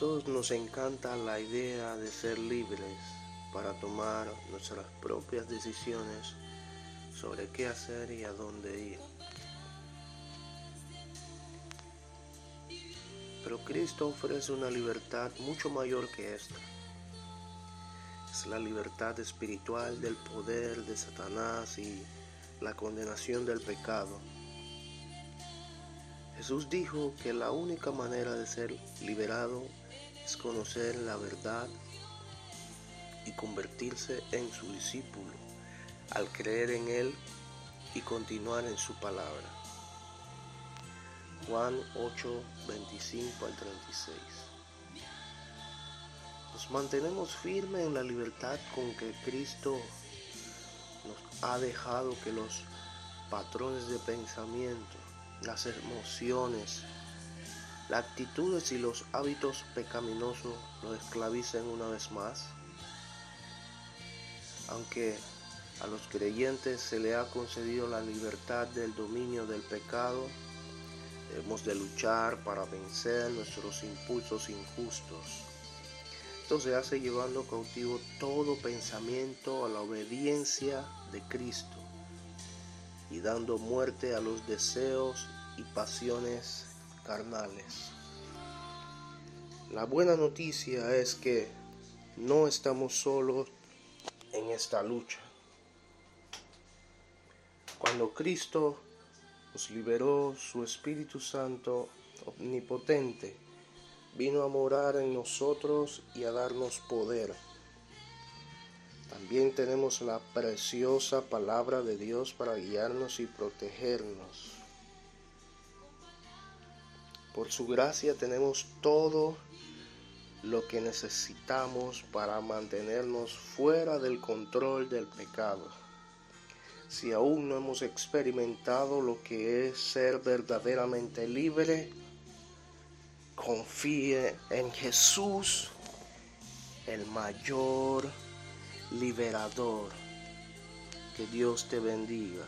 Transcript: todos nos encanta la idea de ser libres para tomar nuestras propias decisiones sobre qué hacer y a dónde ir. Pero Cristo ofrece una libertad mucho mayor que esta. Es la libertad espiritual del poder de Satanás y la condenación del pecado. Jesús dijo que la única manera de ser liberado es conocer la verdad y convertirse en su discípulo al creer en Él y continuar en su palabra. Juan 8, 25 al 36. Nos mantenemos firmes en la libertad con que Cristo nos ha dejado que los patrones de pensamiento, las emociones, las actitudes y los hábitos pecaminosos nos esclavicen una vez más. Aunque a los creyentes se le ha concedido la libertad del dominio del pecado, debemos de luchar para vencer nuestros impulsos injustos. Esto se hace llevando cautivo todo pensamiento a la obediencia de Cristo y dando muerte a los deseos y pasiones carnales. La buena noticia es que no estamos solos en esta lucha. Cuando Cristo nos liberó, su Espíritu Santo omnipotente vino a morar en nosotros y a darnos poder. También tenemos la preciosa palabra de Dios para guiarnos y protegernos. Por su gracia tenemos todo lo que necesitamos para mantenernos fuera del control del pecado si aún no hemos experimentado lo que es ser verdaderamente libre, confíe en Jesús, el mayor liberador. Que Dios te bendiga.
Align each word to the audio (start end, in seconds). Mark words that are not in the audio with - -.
todos 0.00 0.26
nos 0.28 0.50
encanta 0.50 1.14
la 1.14 1.38
idea 1.38 1.94
de 1.94 2.10
ser 2.10 2.38
libres 2.38 2.96
para 3.52 3.78
tomar 3.80 4.32
nuestras 4.50 4.86
propias 5.02 5.46
decisiones 5.46 6.32
sobre 7.14 7.48
qué 7.48 7.66
hacer 7.66 8.10
y 8.10 8.24
a 8.24 8.32
dónde 8.32 8.80
ir. 8.80 8.98
Pero 13.44 13.62
Cristo 13.62 14.08
ofrece 14.08 14.52
una 14.52 14.70
libertad 14.70 15.30
mucho 15.40 15.68
mayor 15.68 16.08
que 16.12 16.34
esta. 16.34 16.54
Es 18.32 18.46
la 18.46 18.58
libertad 18.58 19.20
espiritual 19.20 20.00
del 20.00 20.16
poder 20.16 20.82
de 20.86 20.96
Satanás 20.96 21.76
y 21.76 22.02
la 22.62 22.72
condenación 22.72 23.44
del 23.44 23.60
pecado. 23.60 24.18
Jesús 26.38 26.70
dijo 26.70 27.12
que 27.22 27.34
la 27.34 27.50
única 27.50 27.90
manera 27.90 28.32
de 28.32 28.46
ser 28.46 28.74
liberado 29.02 29.62
es 30.24 30.36
conocer 30.36 30.96
la 30.96 31.16
verdad 31.16 31.68
y 33.26 33.32
convertirse 33.32 34.22
en 34.32 34.50
su 34.52 34.72
discípulo 34.72 35.32
al 36.10 36.28
creer 36.28 36.70
en 36.70 36.88
Él 36.88 37.14
y 37.94 38.00
continuar 38.00 38.64
en 38.64 38.78
su 38.78 38.94
palabra. 38.94 39.48
Juan 41.46 41.80
8, 41.96 42.42
25 42.68 43.46
al 43.46 43.56
36. 43.56 44.16
Nos 46.52 46.70
mantenemos 46.70 47.34
firmes 47.34 47.86
en 47.86 47.94
la 47.94 48.02
libertad 48.02 48.58
con 48.74 48.94
que 48.96 49.12
Cristo 49.24 49.80
nos 51.06 51.42
ha 51.42 51.58
dejado 51.58 52.14
que 52.22 52.32
los 52.32 52.62
patrones 53.30 53.88
de 53.88 53.98
pensamiento, 54.00 54.96
las 55.42 55.66
emociones, 55.66 56.82
las 57.90 58.04
actitudes 58.04 58.70
y 58.70 58.78
los 58.78 59.04
hábitos 59.12 59.64
pecaminosos 59.74 60.54
nos 60.84 60.96
esclavicen 60.96 61.66
una 61.66 61.88
vez 61.88 62.12
más. 62.12 62.46
Aunque 64.68 65.18
a 65.80 65.88
los 65.88 66.02
creyentes 66.02 66.80
se 66.80 67.00
le 67.00 67.16
ha 67.16 67.24
concedido 67.24 67.88
la 67.88 68.00
libertad 68.00 68.68
del 68.68 68.94
dominio 68.94 69.44
del 69.44 69.60
pecado, 69.62 70.28
debemos 71.30 71.64
de 71.64 71.74
luchar 71.74 72.44
para 72.44 72.64
vencer 72.64 73.32
nuestros 73.32 73.82
impulsos 73.82 74.48
injustos. 74.50 75.26
Esto 76.42 76.60
se 76.60 76.76
hace 76.76 77.00
llevando 77.00 77.42
cautivo 77.42 78.00
todo 78.20 78.56
pensamiento 78.58 79.64
a 79.64 79.68
la 79.68 79.80
obediencia 79.80 80.84
de 81.10 81.22
Cristo 81.22 81.76
y 83.10 83.18
dando 83.18 83.58
muerte 83.58 84.14
a 84.14 84.20
los 84.20 84.46
deseos 84.46 85.26
y 85.56 85.64
pasiones 85.74 86.69
carnales. 87.04 87.90
La 89.72 89.84
buena 89.84 90.16
noticia 90.16 90.96
es 90.96 91.14
que 91.14 91.48
no 92.16 92.48
estamos 92.48 93.00
solos 93.00 93.48
en 94.32 94.50
esta 94.50 94.82
lucha. 94.82 95.18
Cuando 97.78 98.12
Cristo 98.12 98.78
nos 99.52 99.70
liberó, 99.70 100.34
su 100.36 100.62
Espíritu 100.62 101.20
Santo 101.20 101.88
omnipotente 102.26 103.36
vino 104.16 104.42
a 104.42 104.48
morar 104.48 104.96
en 104.96 105.14
nosotros 105.14 106.02
y 106.14 106.24
a 106.24 106.32
darnos 106.32 106.80
poder. 106.80 107.34
También 109.08 109.54
tenemos 109.54 110.02
la 110.02 110.18
preciosa 110.34 111.22
palabra 111.22 111.82
de 111.82 111.96
Dios 111.96 112.32
para 112.32 112.54
guiarnos 112.54 113.18
y 113.20 113.26
protegernos. 113.26 114.59
Por 117.34 117.50
su 117.52 117.66
gracia 117.66 118.14
tenemos 118.14 118.66
todo 118.80 119.36
lo 120.42 120.66
que 120.66 120.80
necesitamos 120.80 122.04
para 122.12 122.40
mantenernos 122.40 123.36
fuera 123.36 123.98
del 123.98 124.20
control 124.20 124.88
del 124.88 125.06
pecado 125.06 125.80
si 126.90 127.12
aún 127.12 127.48
no 127.48 127.56
hemos 127.56 127.82
experimentado 127.82 129.00
lo 129.00 129.22
que 129.22 129.68
es 129.68 129.78
ser 129.78 130.18
verdaderamente 130.18 131.28
libre, 131.28 131.88
confíe 133.36 134.34
en 134.50 134.72
Jesús, 134.72 135.68
el 136.88 137.06
mayor 137.06 138.10
liberador. 138.90 139.88
Que 141.16 141.28
Dios 141.28 141.68
te 141.68 141.78
bendiga. 141.78 142.44